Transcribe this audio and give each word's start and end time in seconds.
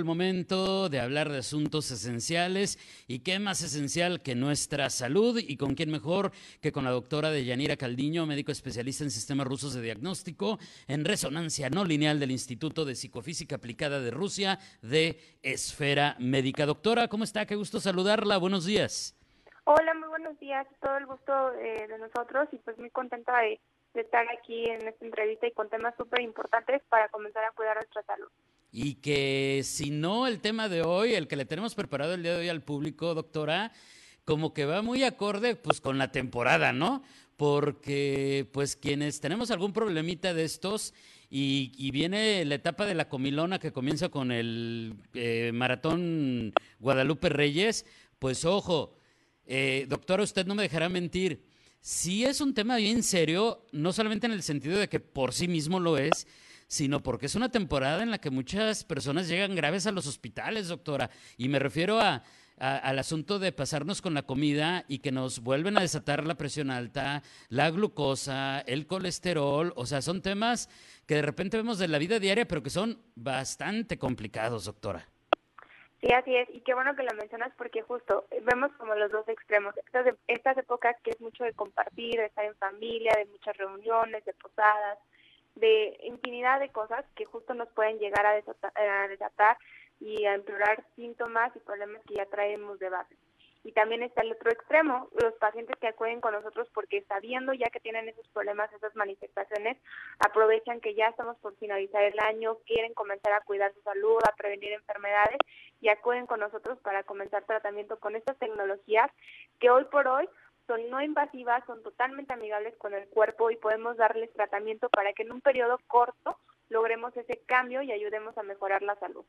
el 0.00 0.06
momento 0.06 0.88
de 0.88 0.98
hablar 0.98 1.28
de 1.28 1.38
asuntos 1.38 1.90
esenciales 1.90 2.78
y 3.06 3.18
qué 3.18 3.38
más 3.38 3.60
esencial 3.60 4.22
que 4.22 4.34
nuestra 4.34 4.88
salud 4.88 5.38
y 5.38 5.58
con 5.58 5.74
quién 5.74 5.90
mejor 5.90 6.32
que 6.62 6.72
con 6.72 6.84
la 6.84 6.90
doctora 6.90 7.30
Deyanira 7.30 7.76
Caldiño, 7.76 8.24
médico 8.24 8.50
especialista 8.50 9.04
en 9.04 9.10
sistemas 9.10 9.46
rusos 9.46 9.74
de 9.74 9.82
diagnóstico 9.82 10.58
en 10.88 11.04
resonancia 11.04 11.68
no 11.68 11.84
lineal 11.84 12.18
del 12.18 12.30
Instituto 12.30 12.86
de 12.86 12.94
Psicofísica 12.94 13.56
Aplicada 13.56 14.00
de 14.00 14.10
Rusia 14.10 14.58
de 14.80 15.20
Esfera 15.42 16.16
Médica. 16.18 16.64
Doctora, 16.64 17.08
¿cómo 17.08 17.24
está? 17.24 17.44
Qué 17.44 17.56
gusto 17.56 17.78
saludarla. 17.78 18.38
Buenos 18.38 18.64
días. 18.64 19.14
Hola, 19.64 19.92
muy 19.92 20.08
buenos 20.08 20.38
días. 20.40 20.66
Todo 20.80 20.96
el 20.96 21.04
gusto 21.04 21.52
eh, 21.56 21.86
de 21.86 21.98
nosotros 21.98 22.48
y 22.52 22.56
pues 22.56 22.78
muy 22.78 22.88
contenta 22.88 23.38
de, 23.40 23.60
estar 23.92 24.26
aquí 24.30 24.64
en 24.64 24.88
esta 24.88 25.04
entrevista 25.04 25.46
y 25.46 25.52
con 25.52 25.68
temas 25.68 25.94
súper 25.96 26.22
importantes 26.22 26.80
para 26.88 27.08
comenzar 27.10 27.44
a 27.44 27.50
cuidar 27.50 27.76
nuestra 27.76 28.02
salud. 28.04 28.30
Y 28.72 28.94
que 28.96 29.62
si 29.64 29.90
no, 29.90 30.26
el 30.26 30.40
tema 30.40 30.68
de 30.68 30.82
hoy, 30.82 31.14
el 31.14 31.26
que 31.26 31.36
le 31.36 31.44
tenemos 31.44 31.74
preparado 31.74 32.14
el 32.14 32.22
día 32.22 32.32
de 32.34 32.40
hoy 32.40 32.48
al 32.48 32.62
público, 32.62 33.14
doctora, 33.14 33.72
como 34.24 34.54
que 34.54 34.64
va 34.64 34.82
muy 34.82 35.02
acorde 35.02 35.56
pues 35.56 35.80
con 35.80 35.98
la 35.98 36.12
temporada, 36.12 36.72
¿no? 36.72 37.02
Porque 37.36 38.48
pues 38.52 38.76
quienes 38.76 39.20
tenemos 39.20 39.50
algún 39.50 39.72
problemita 39.72 40.34
de 40.34 40.44
estos 40.44 40.94
y, 41.30 41.90
viene 41.92 42.44
la 42.44 42.56
etapa 42.56 42.86
de 42.86 42.94
la 42.94 43.08
comilona 43.08 43.60
que 43.60 43.72
comienza 43.72 44.08
con 44.08 44.32
el 44.32 44.94
eh, 45.14 45.52
maratón 45.54 46.52
Guadalupe 46.80 47.28
Reyes, 47.28 47.86
pues 48.18 48.44
ojo, 48.44 48.96
eh, 49.46 49.86
doctora, 49.88 50.24
usted 50.24 50.46
no 50.46 50.54
me 50.54 50.62
dejará 50.62 50.88
mentir. 50.88 51.44
Si 51.80 52.24
es 52.24 52.40
un 52.40 52.52
tema 52.52 52.76
bien 52.76 53.02
serio, 53.02 53.64
no 53.72 53.92
solamente 53.92 54.26
en 54.26 54.32
el 54.32 54.42
sentido 54.42 54.78
de 54.78 54.88
que 54.88 55.00
por 55.00 55.32
sí 55.32 55.48
mismo 55.48 55.80
lo 55.80 55.98
es, 55.98 56.26
sino 56.70 57.02
porque 57.02 57.26
es 57.26 57.34
una 57.34 57.50
temporada 57.50 58.00
en 58.04 58.12
la 58.12 58.18
que 58.18 58.30
muchas 58.30 58.84
personas 58.84 59.26
llegan 59.26 59.56
graves 59.56 59.88
a 59.88 59.92
los 59.92 60.06
hospitales, 60.06 60.68
doctora. 60.68 61.10
Y 61.36 61.48
me 61.48 61.58
refiero 61.58 62.00
a, 62.00 62.22
al 62.58 62.96
asunto 63.00 63.40
de 63.40 63.50
pasarnos 63.50 64.00
con 64.00 64.14
la 64.14 64.22
comida 64.22 64.84
y 64.86 65.00
que 65.00 65.10
nos 65.10 65.42
vuelven 65.42 65.76
a 65.76 65.80
desatar 65.80 66.24
la 66.24 66.36
presión 66.36 66.70
alta, 66.70 67.24
la 67.48 67.70
glucosa, 67.70 68.60
el 68.60 68.86
colesterol. 68.86 69.72
O 69.74 69.84
sea, 69.84 70.00
son 70.00 70.22
temas 70.22 70.68
que 71.08 71.16
de 71.16 71.22
repente 71.22 71.56
vemos 71.56 71.80
de 71.80 71.88
la 71.88 71.98
vida 71.98 72.20
diaria, 72.20 72.46
pero 72.46 72.62
que 72.62 72.70
son 72.70 73.02
bastante 73.16 73.98
complicados, 73.98 74.66
doctora. 74.66 75.08
Sí, 76.00 76.06
así 76.14 76.36
es. 76.36 76.48
Y 76.54 76.60
qué 76.60 76.72
bueno 76.72 76.94
que 76.94 77.02
lo 77.02 77.14
mencionas 77.16 77.52
porque 77.58 77.82
justo 77.82 78.28
vemos 78.48 78.70
como 78.78 78.94
los 78.94 79.10
dos 79.10 79.26
extremos. 79.26 79.76
Estas, 79.76 80.14
estas 80.28 80.56
épocas 80.56 80.94
que 81.02 81.10
es 81.10 81.20
mucho 81.20 81.42
de 81.42 81.52
compartir, 81.52 82.14
de 82.14 82.26
estar 82.26 82.44
en 82.44 82.54
familia, 82.54 83.10
de 83.18 83.26
muchas 83.26 83.56
reuniones, 83.56 84.24
de 84.24 84.34
posadas, 84.34 84.98
de 85.54 85.98
infinidad 86.04 86.60
de 86.60 86.70
cosas 86.70 87.04
que 87.14 87.24
justo 87.24 87.54
nos 87.54 87.68
pueden 87.70 87.98
llegar 87.98 88.26
a 88.26 88.32
desatar, 89.08 89.56
y 90.00 90.24
a 90.24 90.34
empeorar 90.34 90.82
síntomas 90.96 91.54
y 91.54 91.60
problemas 91.60 92.02
que 92.06 92.14
ya 92.14 92.26
traemos 92.26 92.78
de 92.78 92.88
base. 92.88 93.14
Y 93.62 93.72
también 93.72 94.02
está 94.02 94.22
el 94.22 94.32
otro 94.32 94.50
extremo, 94.50 95.10
los 95.22 95.34
pacientes 95.34 95.76
que 95.78 95.88
acuden 95.88 96.22
con 96.22 96.32
nosotros 96.32 96.66
porque 96.72 97.02
sabiendo 97.02 97.52
ya 97.52 97.68
que 97.68 97.80
tienen 97.80 98.08
esos 98.08 98.26
problemas, 98.28 98.72
esas 98.72 98.96
manifestaciones, 98.96 99.76
aprovechan 100.18 100.80
que 100.80 100.94
ya 100.94 101.08
estamos 101.08 101.36
por 101.38 101.54
finalizar 101.56 102.02
el 102.02 102.18
año, 102.20 102.56
quieren 102.64 102.94
comenzar 102.94 103.34
a 103.34 103.42
cuidar 103.42 103.74
su 103.74 103.82
salud, 103.82 104.18
a 104.26 104.34
prevenir 104.34 104.72
enfermedades 104.72 105.36
y 105.82 105.90
acuden 105.90 106.26
con 106.26 106.40
nosotros 106.40 106.78
para 106.80 107.02
comenzar 107.02 107.44
tratamiento 107.44 107.98
con 107.98 108.16
estas 108.16 108.38
tecnologías 108.38 109.10
que 109.58 109.68
hoy 109.68 109.84
por 109.84 110.08
hoy 110.08 110.26
son 110.70 110.88
no 110.88 111.02
invasivas, 111.02 111.64
son 111.66 111.82
totalmente 111.82 112.32
amigables 112.32 112.76
con 112.76 112.94
el 112.94 113.08
cuerpo 113.08 113.50
y 113.50 113.56
podemos 113.56 113.96
darles 113.96 114.32
tratamiento 114.32 114.88
para 114.88 115.12
que 115.12 115.24
en 115.24 115.32
un 115.32 115.40
periodo 115.40 115.78
corto 115.88 116.38
logremos 116.68 117.16
ese 117.16 117.42
cambio 117.44 117.82
y 117.82 117.90
ayudemos 117.90 118.38
a 118.38 118.44
mejorar 118.44 118.80
la 118.82 118.94
salud. 119.00 119.24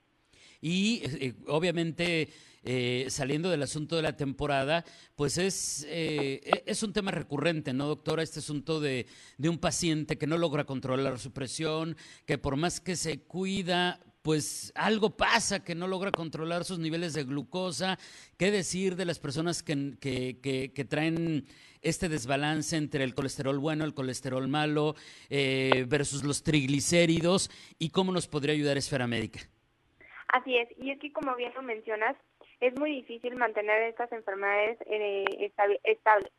Y 0.62 1.02
eh, 1.04 1.34
obviamente, 1.48 2.30
eh, 2.64 3.08
saliendo 3.10 3.50
del 3.50 3.64
asunto 3.64 3.96
de 3.96 4.04
la 4.04 4.16
temporada, 4.16 4.86
pues 5.16 5.40
es, 5.40 5.84
eh, 5.90 6.42
e, 6.44 6.64
es 6.68 6.84
un 6.84 6.94
tema 6.94 7.10
recurrente, 7.10 7.74
¿no, 7.74 7.88
doctora? 7.88 8.22
Este 8.22 8.38
asunto 8.38 8.80
de, 8.80 9.08
de 9.40 9.50
un 9.50 9.58
paciente 9.58 10.20
que 10.20 10.28
no 10.28 10.38
logra 10.38 10.66
controlar 10.66 11.18
su 11.18 11.34
presión, 11.34 11.98
que 12.28 12.38
por 12.38 12.56
más 12.56 12.80
que 12.80 12.96
se 12.96 13.24
cuida, 13.24 14.00
pues 14.22 14.72
algo 14.76 15.12
pasa 15.12 15.64
que 15.64 15.76
no 15.76 15.88
logra 15.88 16.12
controlar 16.12 16.64
sus 16.64 16.80
niveles 16.80 17.14
de 17.14 17.24
glucosa. 17.24 17.98
¿Qué 18.38 18.52
decir 18.52 18.96
de 18.96 19.06
las 19.06 19.20
personas 19.20 19.64
que, 19.64 19.98
que, 20.00 20.86
traen 20.86 21.46
este 21.82 22.10
desbalance 22.10 22.78
entre 22.78 23.04
el 23.04 23.16
colesterol 23.16 23.58
bueno, 23.60 23.84
el 23.84 23.94
colesterol 23.94 24.48
malo, 24.48 24.96
eh, 25.30 25.86
versus 25.88 26.24
los 26.24 26.44
triglicéridos? 26.44 27.50
¿Y 27.80 27.90
cómo 27.90 28.12
nos 28.12 28.28
podría 28.28 28.54
ayudar 28.54 28.78
Esfera 28.78 29.08
Médica? 29.08 29.40
Así 30.28 30.58
es, 30.58 30.70
y 30.78 30.92
es 30.92 31.00
que 31.00 31.12
como 31.12 31.36
bien 31.36 31.54
lo 31.54 31.62
mencionas, 31.62 32.16
es 32.62 32.78
muy 32.80 32.92
difícil 32.92 33.36
mantener 33.36 33.82
estas 33.84 34.12
enfermedades 34.12 34.78
eh, 34.86 35.52
estables. 35.84 36.32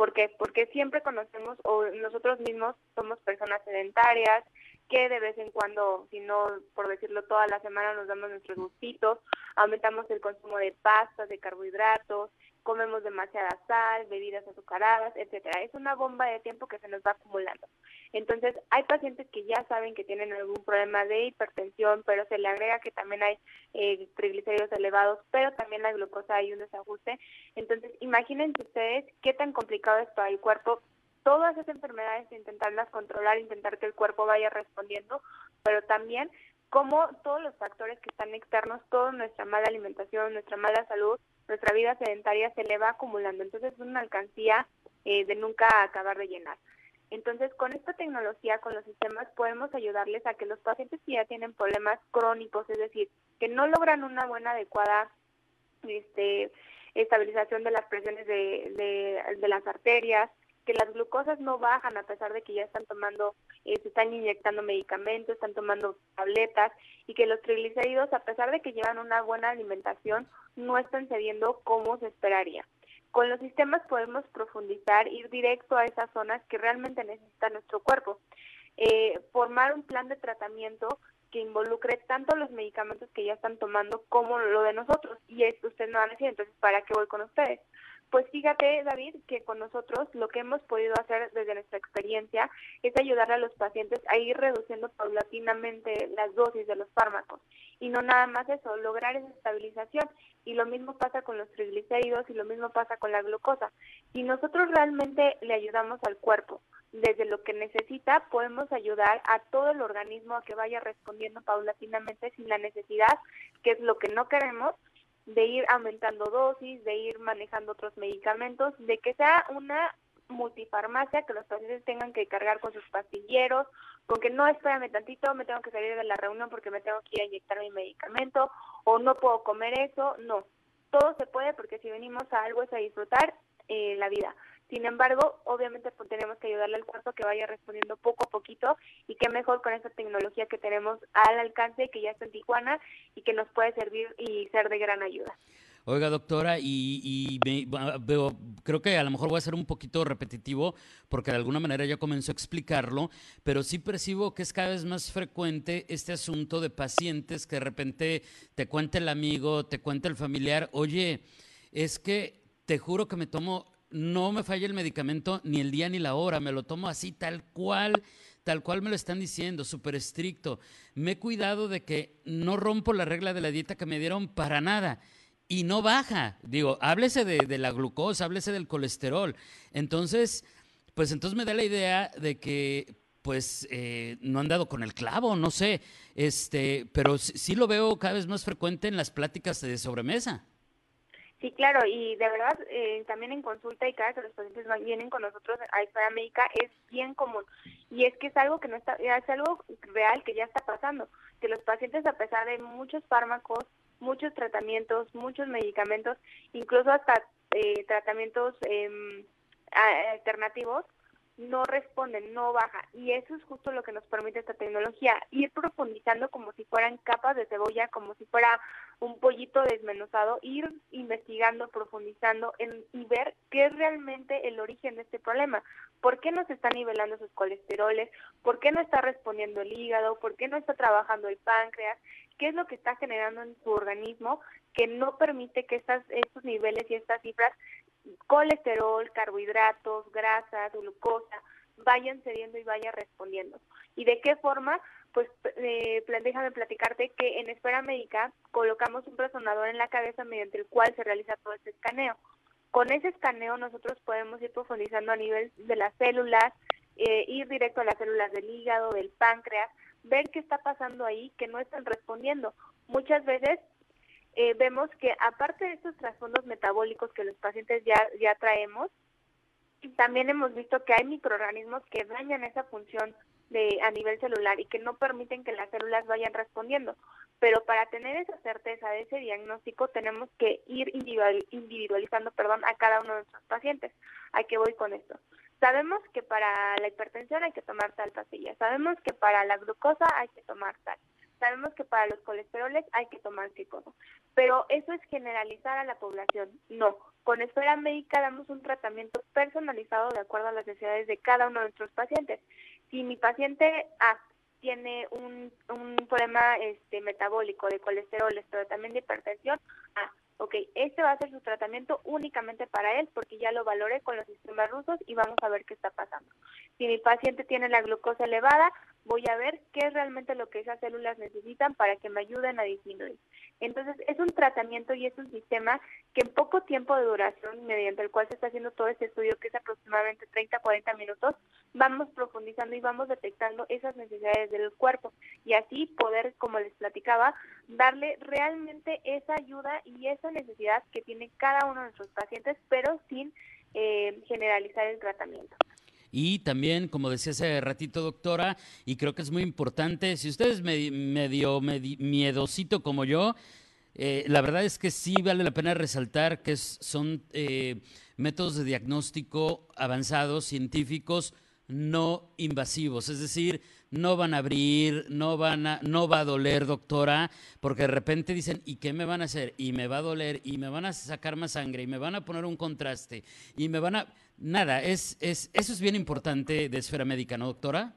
¿Por 0.00 0.14
qué? 0.14 0.30
Porque 0.38 0.64
siempre 0.68 1.02
conocemos 1.02 1.58
o 1.62 1.84
nosotros 1.84 2.40
mismos 2.40 2.74
somos 2.94 3.18
personas 3.18 3.60
sedentarias, 3.66 4.42
que 4.88 5.10
de 5.10 5.20
vez 5.20 5.36
en 5.36 5.50
cuando, 5.50 6.06
si 6.10 6.20
no 6.20 6.46
por 6.74 6.88
decirlo 6.88 7.22
toda 7.24 7.46
la 7.48 7.60
semana, 7.60 7.92
nos 7.92 8.06
damos 8.06 8.30
nuestros 8.30 8.56
gustitos, 8.56 9.18
aumentamos 9.56 10.10
el 10.10 10.22
consumo 10.22 10.56
de 10.56 10.74
pastas, 10.80 11.28
de 11.28 11.38
carbohidratos, 11.38 12.30
comemos 12.62 13.04
demasiada 13.04 13.50
sal, 13.66 14.06
bebidas 14.06 14.48
azucaradas, 14.48 15.14
etcétera. 15.16 15.60
Es 15.60 15.74
una 15.74 15.94
bomba 15.94 16.24
de 16.24 16.40
tiempo 16.40 16.66
que 16.66 16.78
se 16.78 16.88
nos 16.88 17.02
va 17.02 17.10
acumulando. 17.10 17.66
Entonces, 18.12 18.56
hay 18.70 18.82
pacientes 18.84 19.28
que 19.30 19.44
ya 19.44 19.64
saben 19.68 19.94
que 19.94 20.04
tienen 20.04 20.32
algún 20.32 20.64
problema 20.64 21.04
de 21.04 21.26
hipertensión, 21.26 22.02
pero 22.04 22.26
se 22.26 22.38
le 22.38 22.48
agrega 22.48 22.80
que 22.80 22.90
también 22.90 23.22
hay 23.22 23.38
eh, 23.74 24.08
triglicéridos 24.16 24.72
elevados, 24.72 25.20
pero 25.30 25.52
también 25.52 25.82
la 25.82 25.92
glucosa 25.92 26.34
hay 26.34 26.52
un 26.52 26.58
desajuste. 26.58 27.18
Entonces, 27.54 27.92
imagínense 28.00 28.62
ustedes 28.62 29.04
qué 29.22 29.32
tan 29.34 29.52
complicado 29.52 29.98
es 29.98 30.08
para 30.10 30.28
el 30.28 30.40
cuerpo 30.40 30.80
todas 31.22 31.52
esas 31.56 31.68
enfermedades, 31.68 32.30
intentarlas 32.32 32.88
controlar, 32.90 33.38
intentar 33.38 33.78
que 33.78 33.86
el 33.86 33.94
cuerpo 33.94 34.26
vaya 34.26 34.50
respondiendo, 34.50 35.22
pero 35.62 35.82
también 35.82 36.30
como 36.70 37.08
todos 37.24 37.42
los 37.42 37.54
factores 37.56 37.98
que 38.00 38.10
están 38.10 38.32
externos, 38.34 38.80
toda 38.90 39.12
nuestra 39.12 39.44
mala 39.44 39.66
alimentación, 39.66 40.32
nuestra 40.32 40.56
mala 40.56 40.86
salud, 40.86 41.18
nuestra 41.48 41.74
vida 41.74 41.96
sedentaria 41.96 42.54
se 42.54 42.62
le 42.62 42.78
va 42.78 42.90
acumulando. 42.90 43.42
Entonces 43.42 43.72
es 43.72 43.80
una 43.80 44.00
alcancía 44.00 44.66
eh, 45.04 45.24
de 45.24 45.34
nunca 45.34 45.68
acabar 45.82 46.16
de 46.16 46.28
llenar. 46.28 46.56
Entonces, 47.10 47.52
con 47.54 47.72
esta 47.72 47.92
tecnología, 47.94 48.58
con 48.58 48.74
los 48.74 48.84
sistemas, 48.84 49.28
podemos 49.36 49.74
ayudarles 49.74 50.24
a 50.26 50.34
que 50.34 50.46
los 50.46 50.60
pacientes 50.60 51.00
que 51.04 51.12
ya 51.12 51.24
tienen 51.24 51.52
problemas 51.52 51.98
crónicos, 52.10 52.68
es 52.70 52.78
decir, 52.78 53.08
que 53.38 53.48
no 53.48 53.66
logran 53.66 54.04
una 54.04 54.26
buena, 54.26 54.52
adecuada 54.52 55.10
este, 55.88 56.52
estabilización 56.94 57.64
de 57.64 57.70
las 57.72 57.84
presiones 57.86 58.26
de, 58.26 59.22
de 59.38 59.48
las 59.48 59.66
arterias, 59.66 60.30
que 60.64 60.74
las 60.74 60.92
glucosas 60.92 61.40
no 61.40 61.58
bajan 61.58 61.96
a 61.96 62.02
pesar 62.02 62.32
de 62.32 62.42
que 62.42 62.54
ya 62.54 62.62
están 62.62 62.84
tomando, 62.86 63.34
eh, 63.64 63.78
se 63.82 63.88
están 63.88 64.12
inyectando 64.12 64.62
medicamentos, 64.62 65.34
están 65.34 65.54
tomando 65.54 65.96
tabletas 66.14 66.72
y 67.06 67.14
que 67.14 67.26
los 67.26 67.40
triglicéridos, 67.42 68.12
a 68.12 68.20
pesar 68.20 68.50
de 68.50 68.60
que 68.60 68.72
llevan 68.72 68.98
una 68.98 69.22
buena 69.22 69.50
alimentación, 69.50 70.28
no 70.56 70.78
están 70.78 71.08
cediendo 71.08 71.60
como 71.64 71.98
se 71.98 72.08
esperaría. 72.08 72.64
Con 73.10 73.28
los 73.28 73.40
sistemas 73.40 73.82
podemos 73.88 74.24
profundizar, 74.28 75.08
ir 75.08 75.28
directo 75.30 75.76
a 75.76 75.84
esas 75.84 76.10
zonas 76.12 76.42
que 76.48 76.58
realmente 76.58 77.02
necesita 77.04 77.50
nuestro 77.50 77.80
cuerpo. 77.80 78.20
Eh, 78.76 79.20
formar 79.32 79.74
un 79.74 79.82
plan 79.82 80.08
de 80.08 80.16
tratamiento 80.16 80.88
que 81.30 81.40
involucre 81.40 81.98
tanto 82.08 82.36
los 82.36 82.50
medicamentos 82.50 83.08
que 83.10 83.24
ya 83.24 83.34
están 83.34 83.56
tomando 83.56 84.04
como 84.08 84.38
lo 84.38 84.62
de 84.62 84.72
nosotros. 84.72 85.18
Y 85.28 85.44
esto 85.44 85.68
usted 85.68 85.88
no 85.88 85.98
va 85.98 86.04
a 86.04 86.08
decir, 86.08 86.28
entonces, 86.28 86.54
¿para 86.60 86.82
qué 86.82 86.94
voy 86.94 87.06
con 87.06 87.22
ustedes? 87.22 87.60
Pues 88.10 88.28
fíjate, 88.30 88.82
David, 88.82 89.14
que 89.28 89.44
con 89.44 89.60
nosotros 89.60 90.08
lo 90.14 90.26
que 90.26 90.40
hemos 90.40 90.60
podido 90.62 90.94
hacer 90.94 91.30
desde 91.30 91.54
nuestra 91.54 91.78
experiencia 91.78 92.50
es 92.82 92.92
ayudar 92.98 93.30
a 93.30 93.38
los 93.38 93.54
pacientes 93.54 94.00
a 94.08 94.18
ir 94.18 94.36
reduciendo 94.36 94.88
paulatinamente 94.88 96.08
las 96.16 96.34
dosis 96.34 96.66
de 96.66 96.74
los 96.74 96.90
fármacos. 96.90 97.40
Y 97.78 97.88
no 97.88 98.02
nada 98.02 98.26
más 98.26 98.48
eso, 98.48 98.76
lograr 98.78 99.14
esa 99.14 99.28
estabilización. 99.28 100.08
Y 100.44 100.54
lo 100.54 100.66
mismo 100.66 100.98
pasa 100.98 101.22
con 101.22 101.38
los 101.38 101.50
triglicéridos 101.52 102.28
y 102.28 102.34
lo 102.34 102.44
mismo 102.44 102.70
pasa 102.70 102.96
con 102.96 103.12
la 103.12 103.22
glucosa. 103.22 103.70
Si 104.12 104.24
nosotros 104.24 104.68
realmente 104.74 105.36
le 105.42 105.54
ayudamos 105.54 106.00
al 106.02 106.16
cuerpo 106.16 106.62
desde 106.90 107.24
lo 107.24 107.44
que 107.44 107.52
necesita, 107.52 108.26
podemos 108.30 108.72
ayudar 108.72 109.22
a 109.24 109.38
todo 109.50 109.70
el 109.70 109.82
organismo 109.82 110.34
a 110.34 110.42
que 110.42 110.56
vaya 110.56 110.80
respondiendo 110.80 111.42
paulatinamente 111.42 112.32
sin 112.32 112.48
la 112.48 112.58
necesidad, 112.58 113.18
que 113.62 113.70
es 113.72 113.80
lo 113.80 113.98
que 113.98 114.08
no 114.08 114.28
queremos, 114.28 114.74
de 115.34 115.44
ir 115.44 115.64
aumentando 115.68 116.26
dosis, 116.26 116.82
de 116.84 116.94
ir 116.96 117.18
manejando 117.18 117.72
otros 117.72 117.96
medicamentos, 117.96 118.74
de 118.78 118.98
que 118.98 119.14
sea 119.14 119.44
una 119.50 119.94
multifarmacia, 120.28 121.22
que 121.22 121.34
los 121.34 121.44
pacientes 121.46 121.84
tengan 121.84 122.12
que 122.12 122.26
cargar 122.26 122.60
con 122.60 122.72
sus 122.72 122.88
pastilleros, 122.90 123.66
con 124.06 124.20
que 124.20 124.30
no 124.30 124.46
espérame 124.46 124.90
tantito, 124.90 125.34
me 125.34 125.44
tengo 125.44 125.60
que 125.60 125.70
salir 125.70 125.96
de 125.96 126.04
la 126.04 126.16
reunión 126.16 126.48
porque 126.50 126.70
me 126.70 126.80
tengo 126.80 127.00
que 127.02 127.16
ir 127.16 127.22
a 127.22 127.24
inyectar 127.26 127.58
mi 127.58 127.70
medicamento 127.70 128.50
o 128.84 128.98
no 128.98 129.14
puedo 129.16 129.42
comer 129.42 129.78
eso, 129.80 130.16
no. 130.18 130.44
Todo 130.90 131.14
se 131.16 131.26
puede 131.26 131.54
porque 131.54 131.78
si 131.78 131.90
venimos 131.90 132.24
a 132.32 132.44
algo 132.44 132.62
es 132.62 132.72
a 132.72 132.78
disfrutar 132.78 133.34
eh, 133.68 133.94
la 133.96 134.08
vida. 134.08 134.34
Sin 134.70 134.86
embargo, 134.86 135.40
obviamente 135.44 135.90
pues, 135.90 136.08
tenemos 136.08 136.38
que 136.38 136.46
ayudarle 136.46 136.76
al 136.76 136.84
cuerpo 136.84 137.12
que 137.12 137.24
vaya 137.24 137.46
respondiendo 137.46 137.96
poco 137.96 138.24
a 138.24 138.30
poquito 138.30 138.76
y 139.08 139.16
qué 139.16 139.28
mejor 139.28 139.62
con 139.62 139.72
esa 139.72 139.90
tecnología 139.90 140.46
que 140.46 140.58
tenemos 140.58 140.98
al 141.12 141.38
alcance, 141.40 141.90
que 141.92 142.00
ya 142.00 142.12
está 142.12 142.24
en 142.24 142.30
Tijuana 142.30 142.80
y 143.16 143.22
que 143.22 143.32
nos 143.32 143.48
puede 143.48 143.72
servir 143.74 144.08
y 144.16 144.46
ser 144.48 144.68
de 144.68 144.78
gran 144.78 145.02
ayuda. 145.02 145.36
Oiga, 145.86 146.10
doctora, 146.10 146.58
y, 146.60 147.40
veo, 148.00 148.36
creo 148.62 148.82
que 148.82 148.96
a 148.96 149.02
lo 149.02 149.10
mejor 149.10 149.30
voy 149.30 149.38
a 149.38 149.40
ser 149.40 149.54
un 149.54 149.64
poquito 149.64 150.04
repetitivo 150.04 150.74
porque 151.08 151.30
de 151.30 151.38
alguna 151.38 151.58
manera 151.58 151.84
ya 151.84 151.96
comenzó 151.96 152.30
a 152.30 152.34
explicarlo, 152.34 153.10
pero 153.42 153.62
sí 153.62 153.78
percibo 153.78 154.34
que 154.34 154.42
es 154.42 154.52
cada 154.52 154.68
vez 154.68 154.84
más 154.84 155.10
frecuente 155.10 155.86
este 155.88 156.12
asunto 156.12 156.60
de 156.60 156.70
pacientes 156.70 157.46
que 157.46 157.56
de 157.56 157.60
repente 157.60 158.22
te 158.54 158.68
cuenta 158.68 158.98
el 158.98 159.08
amigo, 159.08 159.66
te 159.66 159.80
cuenta 159.80 160.06
el 160.06 160.16
familiar, 160.16 160.68
oye, 160.72 161.22
es 161.72 161.98
que 161.98 162.40
te 162.66 162.78
juro 162.78 163.08
que 163.08 163.16
me 163.16 163.26
tomo 163.26 163.64
no 163.90 164.32
me 164.32 164.42
falla 164.42 164.66
el 164.66 164.74
medicamento 164.74 165.40
ni 165.44 165.60
el 165.60 165.70
día 165.70 165.88
ni 165.88 165.98
la 165.98 166.14
hora, 166.14 166.40
me 166.40 166.52
lo 166.52 166.62
tomo 166.62 166.88
así 166.88 167.12
tal 167.12 167.42
cual, 167.44 168.02
tal 168.44 168.62
cual 168.62 168.82
me 168.82 168.90
lo 168.90 168.96
están 168.96 169.20
diciendo, 169.20 169.64
súper 169.64 169.94
estricto. 169.94 170.60
Me 170.94 171.12
he 171.12 171.18
cuidado 171.18 171.68
de 171.68 171.84
que 171.84 172.20
no 172.24 172.56
rompo 172.56 172.92
la 172.92 173.04
regla 173.04 173.34
de 173.34 173.40
la 173.40 173.50
dieta 173.50 173.76
que 173.76 173.86
me 173.86 173.98
dieron 173.98 174.28
para 174.28 174.60
nada 174.60 175.00
y 175.48 175.64
no 175.64 175.82
baja. 175.82 176.38
Digo, 176.42 176.78
háblese 176.80 177.24
de, 177.24 177.58
la 177.58 177.72
glucosa, 177.72 178.24
háblese 178.24 178.52
del 178.52 178.68
colesterol. 178.68 179.34
Entonces, 179.72 180.44
pues 180.94 181.10
entonces 181.12 181.36
me 181.36 181.44
da 181.44 181.54
la 181.54 181.64
idea 181.64 182.10
de 182.20 182.38
que 182.38 182.96
pues 183.22 183.68
eh, 183.70 184.16
no 184.22 184.40
han 184.40 184.48
dado 184.48 184.66
con 184.66 184.82
el 184.82 184.94
clavo, 184.94 185.36
no 185.36 185.50
sé, 185.50 185.82
este, 186.14 186.88
pero 186.92 187.18
sí 187.18 187.54
lo 187.54 187.66
veo 187.66 187.98
cada 187.98 188.14
vez 188.14 188.26
más 188.26 188.44
frecuente 188.44 188.88
en 188.88 188.96
las 188.96 189.10
pláticas 189.10 189.60
de 189.60 189.76
sobremesa. 189.76 190.46
Sí, 191.40 191.52
claro, 191.52 191.86
y 191.86 192.16
de 192.16 192.28
verdad 192.28 192.58
eh, 192.68 193.02
también 193.06 193.32
en 193.32 193.40
consulta 193.40 193.88
y 193.88 193.94
cada 193.94 194.12
que 194.12 194.20
los 194.20 194.32
pacientes 194.32 194.66
vienen 194.84 195.08
con 195.08 195.22
nosotros 195.22 195.58
a 195.72 195.82
Esfera 195.82 196.10
Médica 196.10 196.46
es 196.52 196.70
bien 196.90 197.14
común. 197.14 197.44
Y 197.90 198.04
es 198.04 198.14
que 198.18 198.26
es 198.26 198.36
algo 198.36 198.60
que 198.60 198.68
no 198.68 198.76
está, 198.76 198.92
es 198.94 199.28
algo 199.30 199.64
real 199.94 200.22
que 200.22 200.34
ya 200.34 200.44
está 200.44 200.60
pasando, 200.66 201.08
que 201.40 201.48
los 201.48 201.60
pacientes 201.60 202.04
a 202.04 202.12
pesar 202.12 202.46
de 202.46 202.58
muchos 202.58 203.02
fármacos, 203.06 203.64
muchos 204.00 204.34
tratamientos, 204.34 205.14
muchos 205.14 205.48
medicamentos, 205.48 206.18
incluso 206.52 206.90
hasta 206.90 207.22
eh, 207.52 207.84
tratamientos 207.84 208.54
eh, 208.68 209.24
alternativos, 210.12 210.84
no 211.40 211.64
responden, 211.64 212.34
no 212.34 212.52
baja. 212.52 212.82
Y 212.92 213.12
eso 213.12 213.34
es 213.34 213.42
justo 213.44 213.72
lo 213.72 213.82
que 213.82 213.92
nos 213.92 214.04
permite 214.04 214.38
esta 214.38 214.54
tecnología, 214.54 215.14
ir 215.30 215.50
profundizando 215.50 216.28
como 216.28 216.52
si 216.52 216.64
fueran 216.64 216.98
capas 216.98 217.34
de 217.34 217.46
cebolla, 217.46 217.88
como 217.88 218.14
si 218.14 218.26
fuera 218.26 218.60
un 219.00 219.18
pollito 219.18 219.62
desmenuzado, 219.62 220.38
ir 220.42 220.70
investigando, 220.90 221.68
profundizando 221.68 222.52
en, 222.58 222.84
y 222.92 223.04
ver 223.06 223.34
qué 223.50 223.66
es 223.66 223.76
realmente 223.76 224.48
el 224.48 224.60
origen 224.60 224.96
de 224.96 225.02
este 225.02 225.18
problema. 225.18 225.62
¿Por 226.02 226.20
qué 226.20 226.30
no 226.30 226.44
se 226.44 226.52
están 226.52 226.72
nivelando 226.74 227.16
sus 227.16 227.30
colesteroles? 227.32 228.10
¿Por 228.42 228.58
qué 228.60 228.70
no 228.70 228.80
está 228.80 229.00
respondiendo 229.00 229.62
el 229.62 229.72
hígado? 229.72 230.18
¿Por 230.20 230.36
qué 230.36 230.48
no 230.48 230.58
está 230.58 230.74
trabajando 230.74 231.28
el 231.28 231.38
páncreas? 231.38 231.98
¿Qué 232.38 232.48
es 232.48 232.54
lo 232.54 232.66
que 232.66 232.74
está 232.74 232.96
generando 232.96 233.42
en 233.42 233.56
su 233.62 233.70
organismo 233.70 234.40
que 234.74 234.86
no 234.86 235.16
permite 235.18 235.64
que 235.64 235.76
estas, 235.76 236.04
estos 236.10 236.44
niveles 236.44 236.84
y 236.88 236.94
estas 236.94 237.20
cifras 237.22 237.52
colesterol, 238.26 239.10
carbohidratos, 239.12 240.10
grasas, 240.12 240.72
glucosa, 240.72 241.36
vayan 241.78 242.22
cediendo 242.22 242.58
y 242.58 242.64
vayan 242.64 242.92
respondiendo. 242.92 243.58
¿Y 243.96 244.04
de 244.04 244.20
qué 244.20 244.36
forma? 244.36 244.80
Pues 245.12 245.28
eh, 245.56 246.04
déjame 246.22 246.52
platicarte 246.52 247.10
que 247.10 247.40
en 247.40 247.50
Esfera 247.50 247.82
Médica 247.82 248.32
colocamos 248.50 249.06
un 249.06 249.18
resonador 249.18 249.68
en 249.68 249.78
la 249.78 249.88
cabeza 249.88 250.24
mediante 250.24 250.58
el 250.58 250.66
cual 250.66 250.94
se 250.94 251.04
realiza 251.04 251.36
todo 251.42 251.54
este 251.54 251.70
escaneo. 251.70 252.16
Con 252.70 252.92
ese 252.92 253.08
escaneo 253.08 253.56
nosotros 253.56 253.98
podemos 254.04 254.40
ir 254.40 254.52
profundizando 254.52 255.10
a 255.10 255.16
nivel 255.16 255.52
de 255.56 255.76
las 255.76 255.92
células, 255.94 256.52
eh, 256.96 257.24
ir 257.26 257.48
directo 257.48 257.80
a 257.80 257.84
las 257.84 257.98
células 257.98 258.30
del 258.30 258.48
hígado, 258.48 258.92
del 258.92 259.10
páncreas, 259.10 259.68
ver 260.04 260.30
qué 260.30 260.38
está 260.38 260.58
pasando 260.58 261.04
ahí 261.04 261.32
que 261.36 261.48
no 261.48 261.58
están 261.58 261.84
respondiendo. 261.84 262.54
Muchas 262.86 263.24
veces 263.24 263.58
eh, 264.34 264.54
vemos 264.54 264.90
que 265.00 265.14
aparte 265.20 265.64
de 265.64 265.72
estos 265.72 265.96
trasfondos 265.96 266.46
metabólicos 266.46 267.12
que 267.12 267.24
los 267.24 267.36
pacientes 267.36 267.84
ya, 267.84 267.96
ya 268.20 268.34
traemos, 268.36 268.90
también 269.96 270.28
hemos 270.28 270.54
visto 270.54 270.84
que 270.84 270.94
hay 270.94 271.04
microorganismos 271.04 271.82
que 271.86 272.04
dañan 272.04 272.44
esa 272.44 272.64
función 272.64 273.14
de, 273.48 273.80
a 273.82 273.90
nivel 273.90 274.18
celular 274.20 274.60
y 274.60 274.66
que 274.66 274.78
no 274.78 274.96
permiten 274.96 275.44
que 275.44 275.52
las 275.52 275.70
células 275.70 276.06
vayan 276.06 276.34
respondiendo. 276.34 276.96
Pero 277.38 277.64
para 277.64 277.86
tener 277.86 278.16
esa 278.16 278.36
certeza 278.38 278.88
de 278.90 279.02
ese 279.02 279.18
diagnóstico 279.18 279.88
tenemos 279.88 280.28
que 280.38 280.60
ir 280.66 280.90
individualizando 280.94 282.30
perdón, 282.32 282.62
a 282.64 282.74
cada 282.74 283.00
uno 283.00 283.14
de 283.14 283.20
nuestros 283.20 283.42
pacientes. 283.44 283.92
¿A 284.32 284.44
qué 284.44 284.58
voy 284.58 284.74
con 284.74 284.92
esto? 284.92 285.18
Sabemos 285.58 286.00
que 286.14 286.22
para 286.22 286.76
la 286.78 286.88
hipertensión 286.88 287.42
hay 287.42 287.52
que 287.52 287.60
tomar 287.60 287.92
tal 287.92 288.10
pastilla, 288.12 288.54
sabemos 288.56 288.98
que 289.02 289.12
para 289.12 289.44
la 289.44 289.58
glucosa 289.58 290.06
hay 290.16 290.28
que 290.28 290.40
tomar 290.42 290.74
tal, 290.84 290.98
Sabemos 291.40 291.74
que 291.74 291.84
para 291.84 292.06
los 292.06 292.20
colesteroles 292.20 292.84
hay 292.92 293.06
que 293.06 293.18
tomar 293.18 293.50
glucosa, 293.50 293.90
pero 294.34 294.66
eso 294.68 294.92
es 294.92 295.00
generalizar 295.10 295.78
a 295.78 295.84
la 295.84 295.96
población. 295.96 296.50
No, 296.68 296.96
con 297.24 297.42
Esfera 297.42 297.76
Médica 297.76 298.20
damos 298.20 298.48
un 298.50 298.62
tratamiento 298.62 299.22
personalizado 299.32 300.10
de 300.10 300.20
acuerdo 300.20 300.48
a 300.48 300.52
las 300.52 300.66
necesidades 300.66 301.06
de 301.06 301.16
cada 301.16 301.48
uno 301.48 301.60
de 301.60 301.66
nuestros 301.66 301.90
pacientes. 301.92 302.40
Si 302.90 303.02
mi 303.02 303.16
paciente 303.16 303.86
A 303.98 304.18
tiene 304.60 305.08
un, 305.10 305.50
un 305.70 305.96
problema 306.06 306.58
este, 306.58 307.00
metabólico 307.00 307.68
de 307.68 307.80
colesteroles, 307.80 308.44
pero 308.50 308.66
también 308.66 308.92
de 308.92 308.98
hipertensión, 309.00 309.58
A 309.96 310.12
ok, 310.40 310.54
este 310.74 311.02
va 311.02 311.12
a 311.12 311.18
ser 311.18 311.30
su 311.30 311.40
tratamiento 311.40 312.00
únicamente 312.04 312.66
para 312.66 312.98
él 312.98 313.08
porque 313.12 313.36
ya 313.36 313.52
lo 313.52 313.62
valoré 313.62 314.00
con 314.00 314.16
los 314.16 314.24
sistemas 314.24 314.70
rusos 314.70 314.98
y 315.06 315.14
vamos 315.14 315.36
a 315.42 315.50
ver 315.50 315.66
qué 315.66 315.74
está 315.74 315.90
pasando. 315.90 316.28
Si 316.78 316.86
mi 316.86 316.96
paciente 316.96 317.44
tiene 317.44 317.68
la 317.68 317.82
glucosa 317.82 318.24
elevada, 318.24 318.72
voy 319.04 319.24
a 319.30 319.36
ver 319.36 319.60
qué 319.72 319.86
es 319.86 319.92
realmente 319.92 320.34
lo 320.34 320.48
que 320.48 320.60
esas 320.60 320.78
células 320.80 321.18
necesitan 321.18 321.74
para 321.74 321.96
que 321.96 322.10
me 322.10 322.20
ayuden 322.20 322.60
a 322.60 322.64
disminuir. 322.64 323.18
Entonces, 323.60 323.96
es 324.06 324.18
un 324.18 324.28
tratamiento 324.28 324.94
y 324.94 325.06
es 325.06 325.16
un 325.18 325.30
sistema 325.30 325.80
que 326.14 326.22
en 326.26 326.32
poco 326.32 326.62
tiempo 326.62 326.96
de 326.96 327.04
duración, 327.04 327.64
mediante 327.66 328.02
el 328.02 328.10
cual 328.10 328.28
se 328.28 328.34
está 328.34 328.48
haciendo 328.48 328.70
todo 328.70 328.88
este 328.88 329.06
estudio, 329.06 329.36
que 329.40 329.48
es 329.48 329.54
aproximadamente 329.54 330.26
30-40 330.30 330.96
minutos, 330.96 331.34
vamos 331.72 332.08
profundizando 332.14 332.74
y 332.74 332.80
vamos 332.80 333.08
detectando 333.08 333.66
esas 333.68 333.96
necesidades 333.96 334.50
del 334.50 334.72
cuerpo 334.72 335.12
y 335.44 335.54
así 335.54 335.86
poder, 335.86 336.34
como 336.38 336.58
les 336.58 336.72
platicaba, 336.74 337.34
darle 337.68 338.16
realmente 338.20 339.00
esa 339.04 339.34
ayuda 339.34 339.82
y 339.84 340.08
esa 340.08 340.30
necesidad 340.30 340.82
que 340.92 341.02
tiene 341.02 341.30
cada 341.36 341.66
uno 341.66 341.80
de 341.80 341.86
nuestros 341.86 342.08
pacientes, 342.08 342.56
pero 342.68 343.00
sin 343.08 343.32
eh, 343.74 344.20
generalizar 344.26 344.86
el 344.86 344.98
tratamiento. 344.98 345.56
Y 346.12 346.40
también, 346.40 346.88
como 346.88 347.10
decía 347.10 347.32
hace 347.32 347.60
ratito, 347.60 348.02
doctora, 348.02 348.56
y 348.84 348.96
creo 348.96 349.14
que 349.14 349.22
es 349.22 349.30
muy 349.30 349.42
importante, 349.42 350.16
si 350.16 350.28
usted 350.28 350.50
es 350.50 350.62
medio, 350.62 351.60
miedosito 351.60 352.82
como 352.82 353.04
yo, 353.04 353.34
eh, 353.94 354.24
la 354.28 354.40
verdad 354.40 354.64
es 354.64 354.78
que 354.78 354.90
sí 354.90 355.16
vale 355.22 355.44
la 355.44 355.50
pena 355.52 355.74
resaltar 355.74 356.42
que 356.42 356.56
son 356.56 357.22
eh, 357.32 357.80
métodos 358.16 358.56
de 358.56 358.64
diagnóstico 358.64 359.68
avanzados, 359.76 360.44
científicos, 360.44 361.34
no 361.68 362.34
invasivos. 362.36 363.08
Es 363.08 363.20
decir, 363.20 363.62
no 363.90 364.16
van 364.16 364.34
a 364.34 364.38
abrir, 364.38 365.06
no 365.08 365.36
van 365.36 365.66
a, 365.66 365.80
no 365.82 366.08
va 366.08 366.20
a 366.20 366.24
doler, 366.24 366.66
doctora, 366.66 367.30
porque 367.60 367.82
de 367.82 367.88
repente 367.88 368.34
dicen, 368.34 368.62
¿y 368.64 368.76
qué 368.76 368.92
me 368.92 369.04
van 369.04 369.22
a 369.22 369.24
hacer? 369.24 369.54
Y 369.56 369.72
me 369.72 369.86
va 369.86 369.98
a 369.98 370.02
doler, 370.02 370.40
y 370.44 370.58
me 370.58 370.68
van 370.68 370.84
a 370.84 370.92
sacar 370.92 371.36
más 371.36 371.52
sangre, 371.52 371.82
y 371.82 371.86
me 371.86 371.98
van 371.98 372.14
a 372.14 372.24
poner 372.24 372.44
un 372.44 372.56
contraste, 372.56 373.24
y 373.56 373.68
me 373.68 373.80
van 373.80 373.96
a 373.96 374.06
nada, 374.38 374.82
es, 374.82 375.18
es, 375.20 375.50
eso 375.52 375.72
es 375.72 375.80
bien 375.80 375.94
importante 375.94 376.68
de 376.68 376.78
esfera 376.78 377.04
médica, 377.04 377.36
¿no, 377.36 377.46
doctora? 377.46 377.92